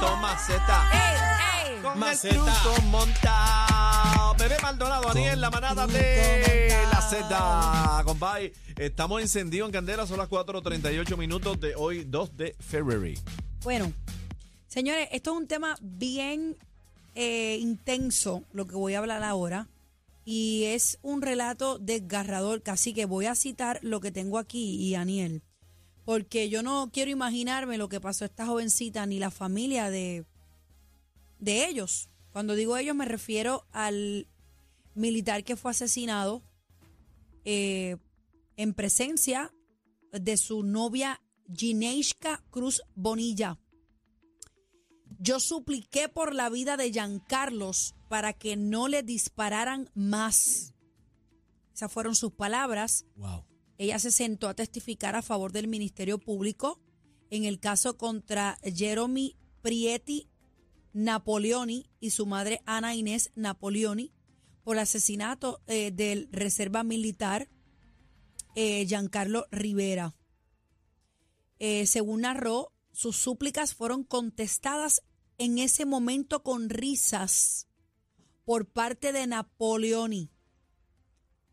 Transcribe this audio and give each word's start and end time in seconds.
Toma 0.00 0.36
Z. 0.38 0.90
Ey, 0.92 1.74
ey. 1.76 1.82
Con 1.82 1.98
Maceta. 1.98 2.34
el 2.34 2.40
truco 2.40 2.82
montado. 2.88 4.34
Bebé 4.38 4.56
Maldonado, 4.62 5.08
Daniel, 5.08 5.40
la 5.40 5.50
manada 5.50 5.86
de 5.86 6.68
la 6.92 7.00
Z. 7.00 8.02
Compay, 8.04 8.52
estamos 8.76 9.22
encendidos 9.22 9.68
en 9.68 9.72
candela, 9.72 10.06
son 10.06 10.18
las 10.18 10.28
4.38 10.28 11.16
minutos 11.16 11.58
de 11.60 11.74
hoy, 11.74 12.04
2 12.04 12.36
de 12.36 12.54
febrero. 12.60 13.20
Bueno, 13.62 13.92
señores, 14.68 15.08
esto 15.12 15.32
es 15.32 15.36
un 15.38 15.46
tema 15.46 15.76
bien 15.80 16.56
eh, 17.14 17.56
intenso, 17.60 18.44
lo 18.52 18.66
que 18.66 18.76
voy 18.76 18.94
a 18.94 18.98
hablar 18.98 19.22
ahora. 19.22 19.68
Y 20.24 20.64
es 20.64 20.98
un 21.02 21.22
relato 21.22 21.78
desgarrador, 21.78 22.62
casi 22.62 22.92
que 22.92 23.06
voy 23.06 23.26
a 23.26 23.34
citar 23.34 23.78
lo 23.82 24.00
que 24.00 24.10
tengo 24.10 24.38
aquí 24.38 24.74
y 24.74 24.96
Aniel. 24.96 25.42
Porque 26.06 26.48
yo 26.48 26.62
no 26.62 26.90
quiero 26.90 27.10
imaginarme 27.10 27.76
lo 27.76 27.90
que 27.90 28.00
pasó 28.00 28.24
a 28.24 28.28
esta 28.28 28.46
jovencita 28.46 29.04
ni 29.04 29.18
la 29.18 29.30
familia 29.30 29.90
de, 29.90 30.24
de 31.38 31.68
ellos. 31.68 32.08
Cuando 32.32 32.54
digo 32.54 32.76
ellos 32.78 32.96
me 32.96 33.04
refiero 33.04 33.66
al 33.72 34.28
militar 34.94 35.44
que 35.44 35.56
fue 35.56 35.72
asesinado 35.72 36.42
eh, 37.44 37.96
en 38.56 38.72
presencia 38.72 39.52
de 40.12 40.36
su 40.36 40.62
novia 40.62 41.20
Gineishka 41.52 42.42
Cruz 42.50 42.82
Bonilla. 42.94 43.58
Yo 45.18 45.40
supliqué 45.40 46.08
por 46.08 46.34
la 46.34 46.48
vida 46.50 46.76
de 46.76 46.92
Giancarlos 46.92 47.94
para 48.08 48.32
que 48.32 48.56
no 48.56 48.86
le 48.86 49.02
dispararan 49.02 49.90
más. 49.94 50.74
Esas 51.74 51.92
fueron 51.92 52.14
sus 52.14 52.32
palabras. 52.32 53.06
Wow. 53.16 53.44
Ella 53.78 53.98
se 53.98 54.10
sentó 54.10 54.48
a 54.48 54.54
testificar 54.54 55.16
a 55.16 55.22
favor 55.22 55.52
del 55.52 55.68
Ministerio 55.68 56.18
Público 56.18 56.80
en 57.30 57.44
el 57.44 57.60
caso 57.60 57.96
contra 57.96 58.58
Jeremy 58.62 59.36
Prietti 59.62 60.28
Napoleoni 60.92 61.90
y 62.00 62.10
su 62.10 62.24
madre 62.24 62.62
Ana 62.64 62.94
Inés 62.94 63.30
Napoleoni 63.34 64.14
por 64.64 64.76
el 64.76 64.82
asesinato 64.82 65.60
eh, 65.66 65.90
del 65.90 66.28
reserva 66.32 66.84
militar 66.84 67.48
eh, 68.54 68.86
Giancarlo 68.86 69.46
Rivera. 69.50 70.16
Eh, 71.58 71.86
según 71.86 72.22
narró, 72.22 72.72
sus 72.92 73.16
súplicas 73.16 73.74
fueron 73.74 74.04
contestadas 74.04 75.02
en 75.36 75.58
ese 75.58 75.84
momento 75.84 76.42
con 76.42 76.70
risas 76.70 77.68
por 78.46 78.66
parte 78.66 79.12
de 79.12 79.26
Napoleoni. 79.26 80.30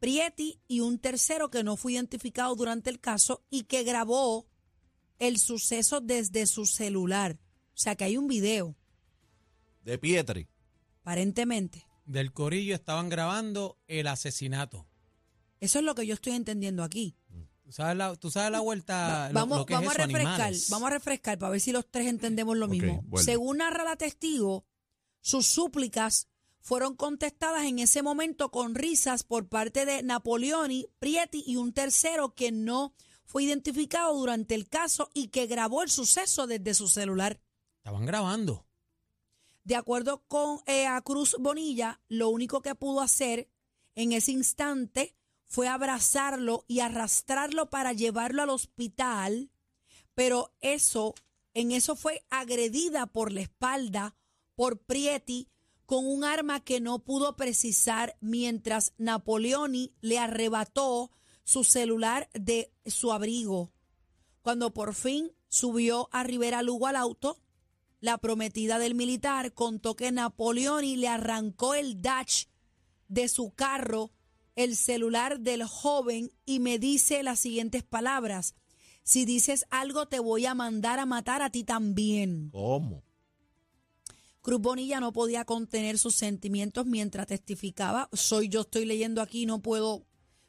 Prietti 0.04 0.60
y 0.68 0.82
un 0.82 1.00
tercero 1.00 1.50
que 1.50 1.64
no 1.64 1.78
fue 1.78 1.94
identificado 1.94 2.54
durante 2.58 2.90
el 2.90 3.00
caso 3.00 3.42
y 3.50 3.64
que 3.64 3.84
grabó 3.84 4.46
el 5.18 5.38
suceso 5.38 6.02
desde 6.02 6.46
su 6.46 6.66
celular. 6.66 7.40
O 7.70 7.78
sea 7.78 7.96
que 7.96 8.04
hay 8.04 8.18
un 8.18 8.28
video, 8.28 8.76
De 9.86 9.98
Pietri. 9.98 10.50
aparentemente. 11.04 11.86
Del 12.06 12.34
corillo 12.34 12.76
estaban 12.76 13.08
grabando 13.08 13.78
el 13.88 14.08
asesinato. 14.08 14.86
Eso 15.62 15.80
es 15.80 15.86
lo 15.86 15.96
que 15.96 16.06
yo 16.06 16.16
estoy 16.16 16.34
entendiendo 16.34 16.84
aquí. 16.84 17.16
¿Tú 17.64 17.72
sabes 17.72 17.96
la, 17.96 18.14
tú 18.18 18.30
sabes 18.30 18.52
la 18.52 18.60
vuelta? 18.60 19.30
lo- 19.30 19.36
vamos 19.36 19.58
lo 19.60 19.66
que 19.66 19.74
vamos 19.74 19.94
es 19.94 20.00
a 20.00 20.04
refrescar, 20.06 20.34
animales? 20.34 20.70
vamos 20.70 20.88
a 20.88 20.94
refrescar 20.96 21.40
para 21.40 21.52
ver 21.52 21.62
si 21.62 21.72
los 21.72 21.90
tres 21.90 22.08
entendemos 22.08 22.58
lo 22.58 22.68
mismo. 22.68 23.02
vuelve. 23.06 23.24
Según 23.24 23.60
narra 23.60 23.86
la 23.86 23.96
testigo, 23.96 24.66
sus 25.22 25.48
súplicas 25.48 26.28
fueron 26.64 26.96
contestadas 26.96 27.66
en 27.66 27.80
ese 27.80 28.02
momento 28.02 28.50
con 28.50 28.74
risas 28.74 29.24
por 29.24 29.50
parte 29.50 29.86
de 29.86 30.02
Napoleoni, 30.02 30.88
Prietti 30.98 31.44
y 31.46 31.58
un 31.58 31.74
tercero 31.74 32.34
que 32.34 32.54
no 32.54 32.94
fue 33.26 33.44
identificado 33.44 34.18
durante 34.18 34.56
el 34.56 34.70
caso 34.70 35.10
y 35.14 35.28
que 35.28 35.46
grabó 35.46 35.84
el 35.84 35.90
suceso 35.90 36.48
desde 36.48 36.74
su 36.74 36.88
celular. 36.88 37.42
Estaban 37.80 38.06
grabando. 38.06 38.66
De 39.66 39.76
acuerdo 39.76 40.24
con 40.30 40.62
eh, 40.66 40.88
a 40.88 41.02
Cruz 41.02 41.36
Bonilla, 41.38 42.00
lo 42.08 42.30
único 42.30 42.62
que 42.62 42.76
pudo 42.76 43.02
hacer 43.02 43.50
en 43.96 44.14
ese 44.14 44.32
instante 44.32 45.18
fue 45.44 45.68
abrazarlo 45.68 46.64
y 46.70 46.80
arrastrarlo 46.80 47.70
para 47.70 47.92
llevarlo 47.92 48.42
al 48.42 48.50
hospital, 48.50 49.52
pero 50.16 50.54
eso, 50.62 51.14
en 51.54 51.74
eso 51.74 51.98
fue 51.98 52.26
agredida 52.30 53.06
por 53.06 53.34
la 53.34 53.42
espalda 53.42 54.16
por 54.56 54.80
Prietti 54.80 55.50
con 55.94 56.08
un 56.08 56.24
arma 56.24 56.60
que 56.60 56.82
no 56.82 56.98
pudo 57.04 57.36
precisar 57.36 58.18
mientras 58.20 58.94
Napoleoni 58.98 59.94
le 60.02 60.18
arrebató 60.18 61.12
su 61.44 61.64
celular 61.64 62.32
de 62.34 62.74
su 62.88 63.14
abrigo. 63.14 63.72
Cuando 64.42 64.74
por 64.74 64.96
fin 64.96 65.32
subió 65.50 66.10
a 66.12 66.24
Rivera 66.24 66.64
Lugo 66.64 66.88
al 66.88 66.96
auto, 66.96 67.38
la 68.00 68.18
prometida 68.18 68.80
del 68.80 68.96
militar 68.96 69.54
contó 69.54 69.96
que 69.96 70.12
Napoleoni 70.12 70.96
le 70.96 71.10
arrancó 71.10 71.76
el 71.76 72.02
dash 72.02 72.46
de 73.08 73.28
su 73.28 73.52
carro, 73.52 74.10
el 74.56 74.76
celular 74.76 75.42
del 75.42 75.64
joven, 75.64 76.32
y 76.44 76.60
me 76.60 76.80
dice 76.80 77.22
las 77.22 77.38
siguientes 77.38 77.84
palabras. 77.84 78.56
Si 79.04 79.26
dices 79.26 79.68
algo, 79.70 80.08
te 80.08 80.20
voy 80.20 80.48
a 80.48 80.56
mandar 80.56 80.98
a 80.98 81.06
matar 81.06 81.44
a 81.44 81.52
ti 81.52 81.64
también. 81.64 82.50
¿Cómo? 82.50 83.04
Cruz 84.44 84.60
Bonilla 84.60 85.00
no 85.00 85.14
podía 85.14 85.46
contener 85.46 85.98
sus 85.98 86.16
sentimientos 86.16 86.86
mientras 86.86 87.28
testificaba. 87.28 88.10
Soy 88.12 88.50
yo, 88.50 88.62
estoy 88.62 88.84
leyendo 88.84 89.22
aquí, 89.22 89.46
no 89.46 89.62
puedo 89.62 90.06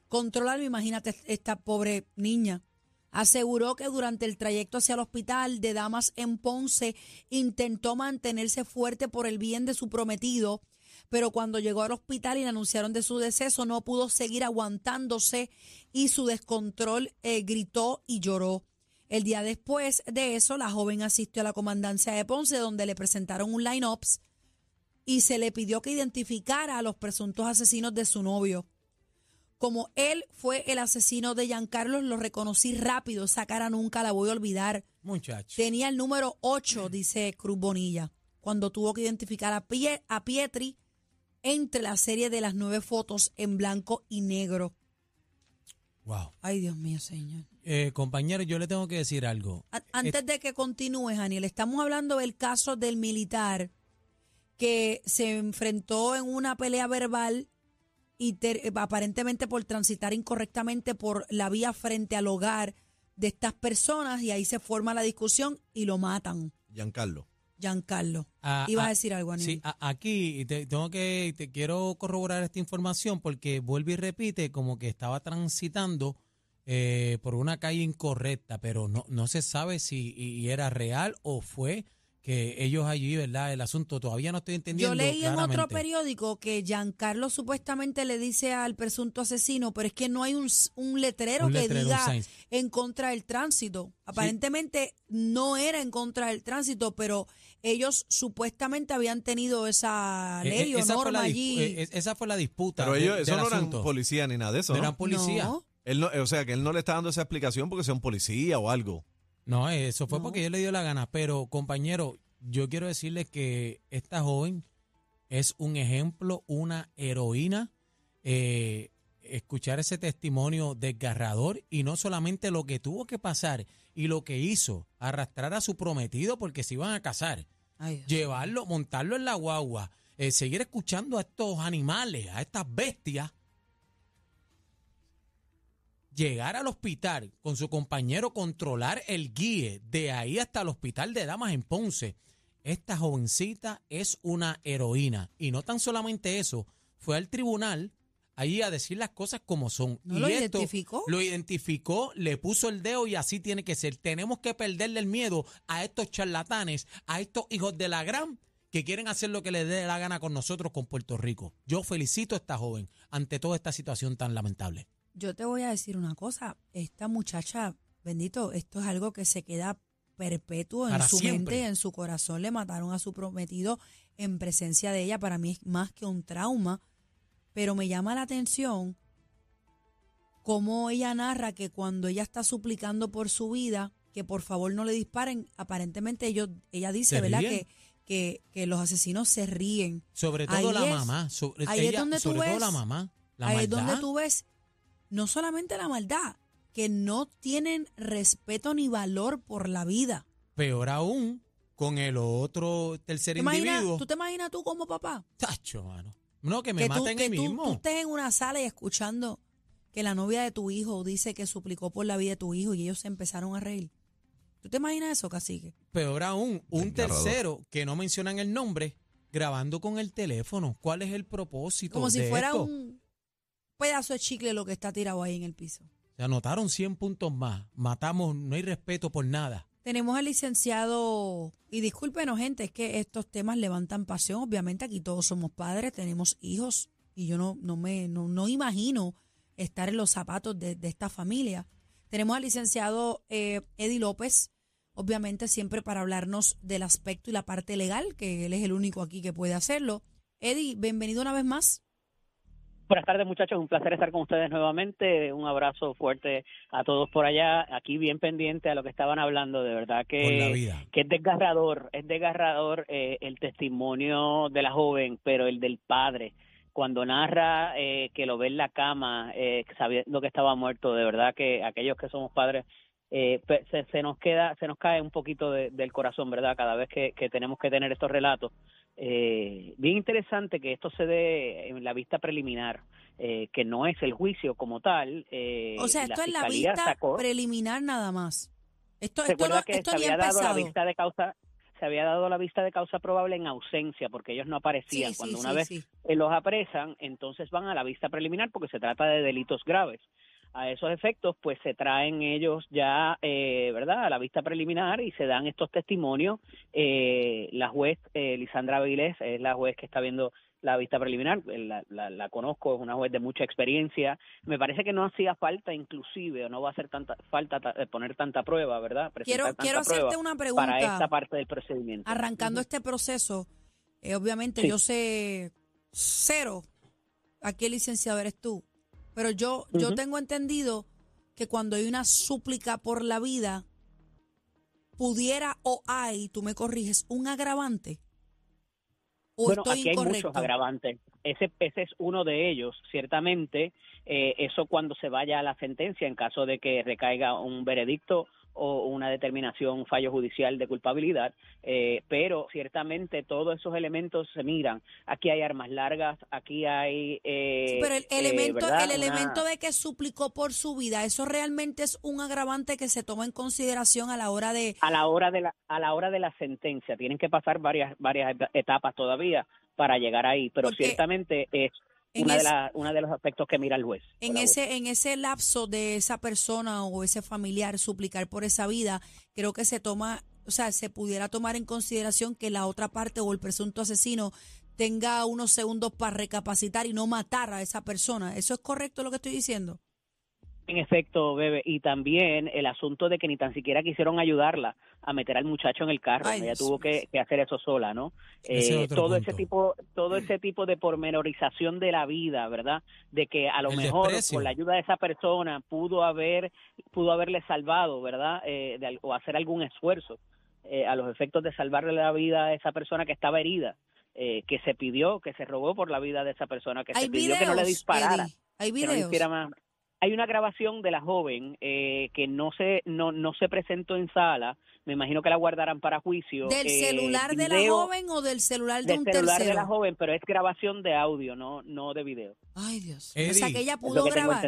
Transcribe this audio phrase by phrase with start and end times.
[0.08, 0.64] controlarlo.
[0.64, 2.64] Imagínate esta pobre niña.
[3.12, 6.96] Aseguró que durante el trayecto hacia el hospital de Damas en Ponce
[7.30, 10.60] intentó mantenerse fuerte por el bien de su prometido,
[11.08, 15.50] pero cuando llegó al hospital y le anunciaron de su deceso no pudo seguir aguantándose
[15.92, 18.64] y su descontrol eh, gritó y lloró.
[19.14, 22.96] El día después de eso, la joven asistió a la comandancia de Ponce, donde le
[22.96, 24.20] presentaron un line-ups
[25.04, 28.66] y se le pidió que identificara a los presuntos asesinos de su novio.
[29.56, 33.26] Como él fue el asesino de Giancarlo, lo reconocí rápido.
[33.26, 34.84] Esa cara nunca la voy a olvidar.
[35.02, 35.54] Muchachos.
[35.54, 38.10] Tenía el número 8, dice Cruz Bonilla,
[38.40, 40.76] cuando tuvo que identificar a, Pie- a Pietri
[41.44, 44.74] entre la serie de las nueve fotos en blanco y negro.
[46.04, 46.32] Wow.
[46.42, 47.44] Ay, Dios mío, señor.
[47.62, 49.64] Eh, compañero, yo le tengo que decir algo.
[49.72, 53.70] A- Antes de que continúes, Daniel, estamos hablando del caso del militar
[54.58, 57.48] que se enfrentó en una pelea verbal
[58.18, 62.74] y ter- eh, aparentemente por transitar incorrectamente por la vía frente al hogar
[63.16, 66.52] de estas personas y ahí se forma la discusión y lo matan.
[66.72, 67.26] Giancarlo.
[67.58, 68.26] Giancarlo.
[68.42, 69.50] Ah, Ibas ah, a decir algo, Daniel.
[69.50, 74.78] Sí, aquí te, tengo que te quiero corroborar esta información porque vuelve y repite como
[74.78, 76.16] que estaba transitando
[76.66, 81.14] eh, por una calle incorrecta, pero no no se sabe si y- y era real
[81.22, 81.84] o fue
[82.24, 83.52] que ellos allí, ¿verdad?
[83.52, 84.94] El asunto todavía no estoy entendiendo.
[84.94, 85.74] Yo leí en otro claramente.
[85.74, 90.48] periódico que Giancarlo supuestamente le dice al presunto asesino, pero es que no hay un,
[90.74, 92.24] un letrero Un que letrero, diga sign.
[92.50, 93.92] en contra del tránsito.
[94.06, 97.26] Aparentemente no era en contra del tránsito, pero
[97.62, 101.60] ellos supuestamente habían tenido esa Eh, ley eh, o esa fue la norma allí.
[101.60, 102.84] eh, esa fue la disputa.
[102.84, 103.82] Pero de- ellos, del eso no eran asunto.
[103.82, 104.84] policía ni nada de eso, No ¿no?
[104.84, 105.44] eran policía.
[105.44, 105.66] No.
[105.84, 108.00] Él no, o sea, que él no le está dando esa explicación porque sea un
[108.00, 109.04] policía o algo.
[109.46, 110.24] No, eso fue No.
[110.24, 111.06] porque yo le dio la gana.
[111.10, 114.64] Pero, compañero, yo quiero decirle que esta joven
[115.28, 117.70] es un ejemplo, una heroína.
[118.22, 118.90] Eh,
[119.22, 124.38] escuchar ese testimonio desgarrador y no solamente lo que tuvo que pasar y lo que
[124.38, 127.46] hizo, arrastrar a su prometido porque se iban a casar,
[127.78, 133.32] Ay, llevarlo, montarlo en la guagua, eh, seguir escuchando a estos animales, a estas bestias,
[136.14, 141.26] llegar al hospital con su compañero, controlar el guíe de ahí hasta el hospital de
[141.26, 142.16] damas en Ponce.
[142.62, 145.30] Esta jovencita es una heroína.
[145.38, 146.66] Y no tan solamente eso,
[146.98, 147.92] fue al tribunal
[148.36, 150.00] ahí a decir las cosas como son.
[150.04, 151.04] ¿No y lo esto identificó?
[151.06, 153.96] Lo identificó, le puso el dedo y así tiene que ser.
[153.96, 158.38] Tenemos que perderle el miedo a estos charlatanes, a estos hijos de la gran
[158.70, 161.52] que quieren hacer lo que les dé la gana con nosotros, con Puerto Rico.
[161.64, 164.88] Yo felicito a esta joven ante toda esta situación tan lamentable.
[165.14, 169.42] Yo te voy a decir una cosa, esta muchacha, bendito, esto es algo que se
[169.42, 169.78] queda
[170.16, 171.56] perpetuo en su siempre.
[171.56, 172.42] mente, en su corazón.
[172.42, 173.78] Le mataron a su prometido
[174.16, 175.18] en presencia de ella.
[175.18, 176.80] Para mí es más que un trauma,
[177.52, 178.96] pero me llama la atención
[180.42, 184.84] cómo ella narra que cuando ella está suplicando por su vida, que por favor no
[184.84, 187.40] le disparen, aparentemente ellos, ella dice, ¿verdad?
[187.40, 187.66] Que,
[188.04, 190.04] que, que los asesinos se ríen.
[190.12, 191.30] Sobre todo Ahí la es- mamá.
[191.30, 193.12] Sobre, ahí es donde tú sobre todo ves- la mamá.
[193.36, 194.44] La Ahí es donde tú ves
[195.14, 196.36] no solamente la maldad,
[196.72, 200.26] que no tienen respeto ni valor por la vida.
[200.54, 201.42] Peor aún,
[201.76, 203.98] con el otro tercer ¿Te imaginas- individuo.
[203.98, 205.24] ¿Tú te imaginas tú como papá?
[205.36, 206.12] Tacho, mano.
[206.42, 207.64] No, que me que tú, maten que ahí tú- mismo.
[207.64, 209.38] tú estés en una sala y escuchando
[209.92, 212.74] que la novia de tu hijo dice que suplicó por la vida de tu hijo
[212.74, 213.90] y ellos se empezaron a reír.
[214.60, 215.74] ¿Tú te imaginas eso, cacique?
[215.92, 218.96] Peor aún, un tercero que no mencionan el nombre
[219.32, 220.76] grabando con el teléfono.
[220.80, 221.94] ¿Cuál es el propósito?
[221.94, 222.64] Como si fuera esto?
[222.64, 223.00] un
[223.76, 225.84] pedazo de chicle lo que está tirado ahí en el piso.
[226.16, 227.66] Se anotaron 100 puntos más.
[227.74, 229.66] Matamos, no hay respeto por nada.
[229.82, 235.26] Tenemos al licenciado, y discúlpenos gente, es que estos temas levantan pasión, obviamente aquí todos
[235.26, 239.14] somos padres, tenemos hijos, y yo no, no me, no, no imagino
[239.58, 241.66] estar en los zapatos de, de esta familia.
[242.08, 244.52] Tenemos al licenciado eh, Eddie López,
[244.94, 249.02] obviamente siempre para hablarnos del aspecto y la parte legal, que él es el único
[249.02, 250.02] aquí que puede hacerlo.
[250.40, 251.82] Eddie, bienvenido una vez más.
[252.94, 253.58] Buenas tardes, muchachos.
[253.58, 255.32] Un placer estar con ustedes nuevamente.
[255.32, 257.66] Un abrazo fuerte a todos por allá.
[257.74, 259.64] Aquí bien pendiente a lo que estaban hablando.
[259.64, 260.20] De verdad que,
[260.92, 261.88] es desgarrador.
[261.90, 266.34] Es desgarrador eh, el testimonio de la joven, pero el del padre.
[266.72, 271.04] Cuando narra eh, que lo ve en la cama, eh, sabiendo que estaba muerto, de
[271.04, 272.64] verdad que aquellos que somos padres
[273.10, 273.40] eh,
[273.72, 276.56] se, se nos queda, se nos cae un poquito de- del corazón, ¿verdad?
[276.56, 278.52] Cada vez que, que tenemos que tener estos relatos.
[278.96, 282.80] Eh, bien interesante que esto se dé en la vista preliminar,
[283.18, 285.26] eh, que no es el juicio como tal.
[285.30, 288.50] eh, O sea, esto es la vista sacó- preliminar nada más.
[289.00, 291.34] Esto, esto, Recuerda no, que esto se había dado la vista de causa
[291.80, 295.18] se había dado la vista de causa probable en ausencia porque ellos no aparecían Sí,
[295.18, 298.68] cuando sí, una sí, vez eh, los apresan entonces van a la vista preliminar porque
[298.68, 300.00] se trata de delitos graves
[300.54, 305.10] a esos efectos pues se traen ellos ya eh, verdad a la vista preliminar y
[305.12, 306.40] se dan estos testimonios
[306.72, 310.32] eh, la juez eh, Lisandra Avilés es la juez que está viendo
[310.62, 314.18] la vista preliminar, eh, la, la, la conozco, es una juez de mucha experiencia.
[314.44, 317.74] Me parece que no hacía falta, inclusive, o no va a hacer tanta falta ta-
[317.76, 319.12] eh, poner tanta prueba, ¿verdad?
[319.12, 320.64] Presentar Quiero, quiero hacerte una pregunta.
[320.64, 322.10] para esta parte del procedimiento.
[322.10, 323.46] arrancando este proceso,
[324.00, 324.68] eh, obviamente Sí.
[324.70, 325.52] yo sé
[325.92, 326.62] cero,
[327.42, 328.64] aquí el licenciado eres tú,
[329.14, 330.86] pero yo, yo tengo entendido
[331.36, 333.64] que cuando hay una súplica por la vida,
[334.96, 337.98] pudiera o hay, tú me corriges, un agravante.
[339.36, 340.28] ¿O bueno, estoy aquí hay incorrecto?
[340.28, 341.00] muchos agravantes.
[341.24, 342.80] Ese, ese es uno de ellos.
[342.90, 343.72] Ciertamente,
[344.06, 348.26] eh, eso cuando se vaya a la sentencia, en caso de que recaiga un veredicto
[348.54, 354.42] o una determinación, un fallo judicial de culpabilidad, eh, pero ciertamente todos esos elementos se
[354.42, 354.80] miran.
[355.06, 357.20] Aquí hay armas largas, aquí hay...
[357.24, 361.04] eh, Sí, pero el eh, elemento, el Una- elemento de que suplicó por su vida,
[361.04, 364.76] ¿eso realmente es un agravante que se toma en consideración a la hora de...
[364.80, 367.94] a la hora de la a la hora de la sentencia tienen que pasar varias
[367.98, 369.46] varias et- etapas todavía
[369.76, 371.72] para llegar ahí pero Porque ciertamente es
[372.14, 374.86] en una de la, una de los aspectos que mira el juez En ese, en
[374.86, 379.02] ese lapso de esa persona o ese familiar suplicar por esa vida,
[379.34, 383.20] creo que se toma o sea, se pudiera tomar en consideración que la otra parte
[383.20, 384.32] o el presunto asesino
[384.76, 388.36] tenga unos segundos para recapacitar y no matar a esa persona.
[388.36, 389.80] ¿Eso es correcto lo que estoy diciendo?
[390.66, 395.12] En efecto, bebé, y también el asunto de que ni tan siquiera quisieron ayudarla a
[395.12, 398.12] meter al muchacho en el carro, Ay, ella tuvo que, que hacer eso sola, ¿no?
[398.42, 402.82] Ese Eh, todo ese tipo, todo ese tipo de pormenorización de la vida, ¿verdad?
[403.12, 404.36] De que a lo El mejor desprecio.
[404.36, 406.50] con la ayuda de esa persona pudo haber,
[406.90, 408.42] pudo haberle salvado, ¿verdad?
[408.46, 410.18] Eh, de o hacer algún esfuerzo
[410.64, 413.76] eh, a los efectos de salvarle la vida a esa persona que estaba herida,
[414.14, 417.10] eh, que se pidió, que se rogó por la vida de esa persona, que se
[417.10, 419.28] pidió videos, que no le disparara Eddie, hay que no videos.
[419.28, 419.50] más.
[420.04, 424.12] Hay una grabación de la joven eh, que no se no, no se presentó en
[424.12, 424.58] sala.
[424.84, 426.48] Me imagino que la guardarán para juicio.
[426.48, 429.48] ¿Del Eh, celular de la joven o del celular de Del un celular tercero?
[429.48, 432.34] de la joven, pero es grabación de audio, no no de video.
[432.54, 433.14] Ay, Dios.
[433.16, 434.44] o Eddie, sea, que ella pudo que grabar.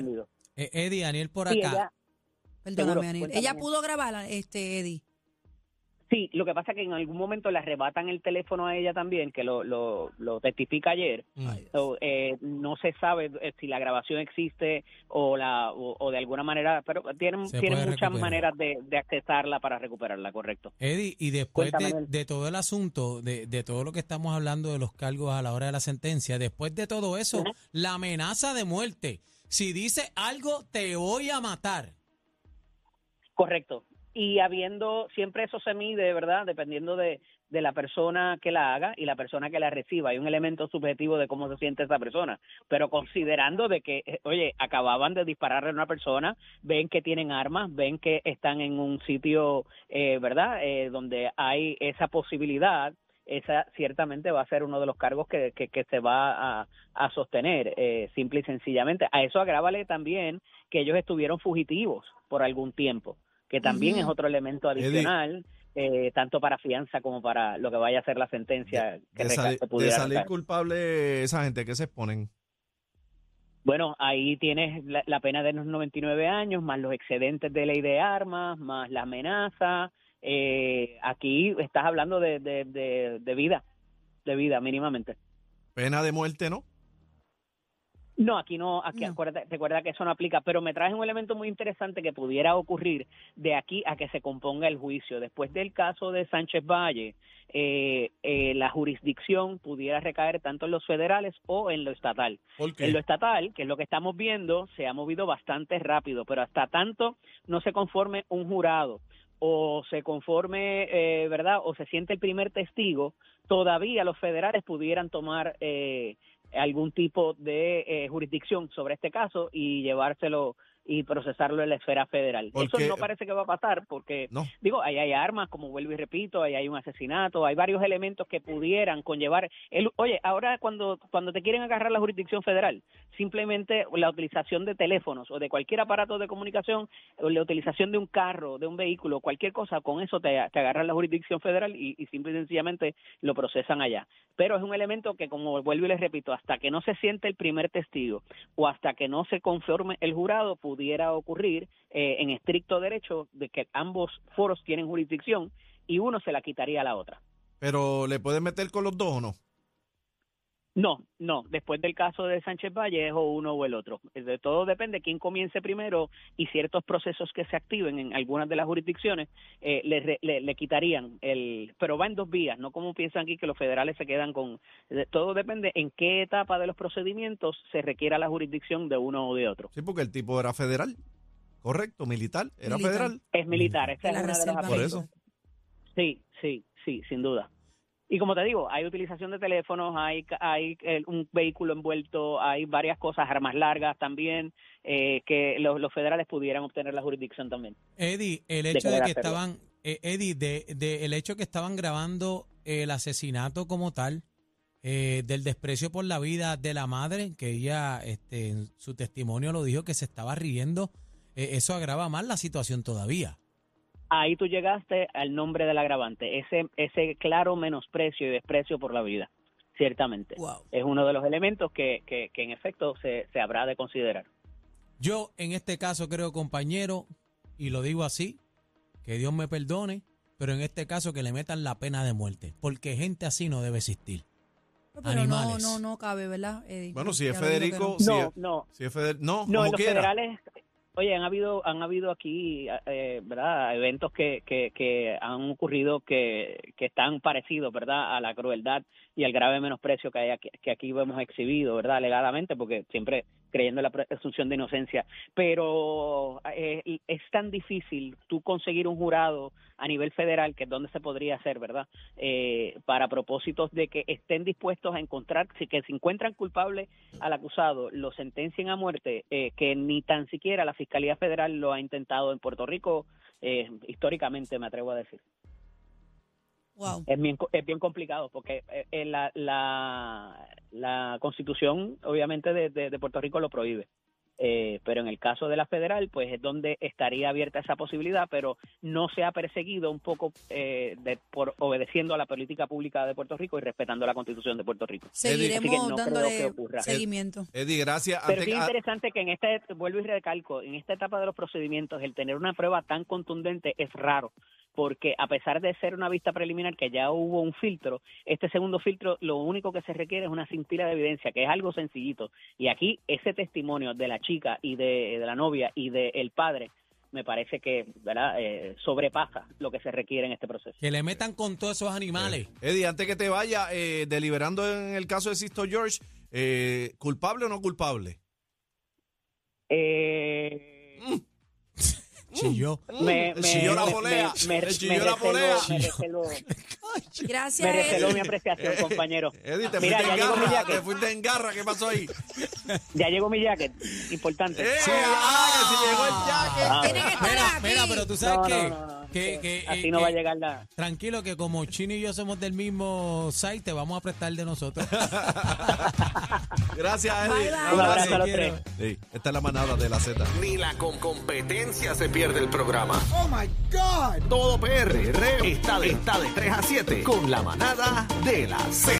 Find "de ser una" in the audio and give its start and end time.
305.60-306.08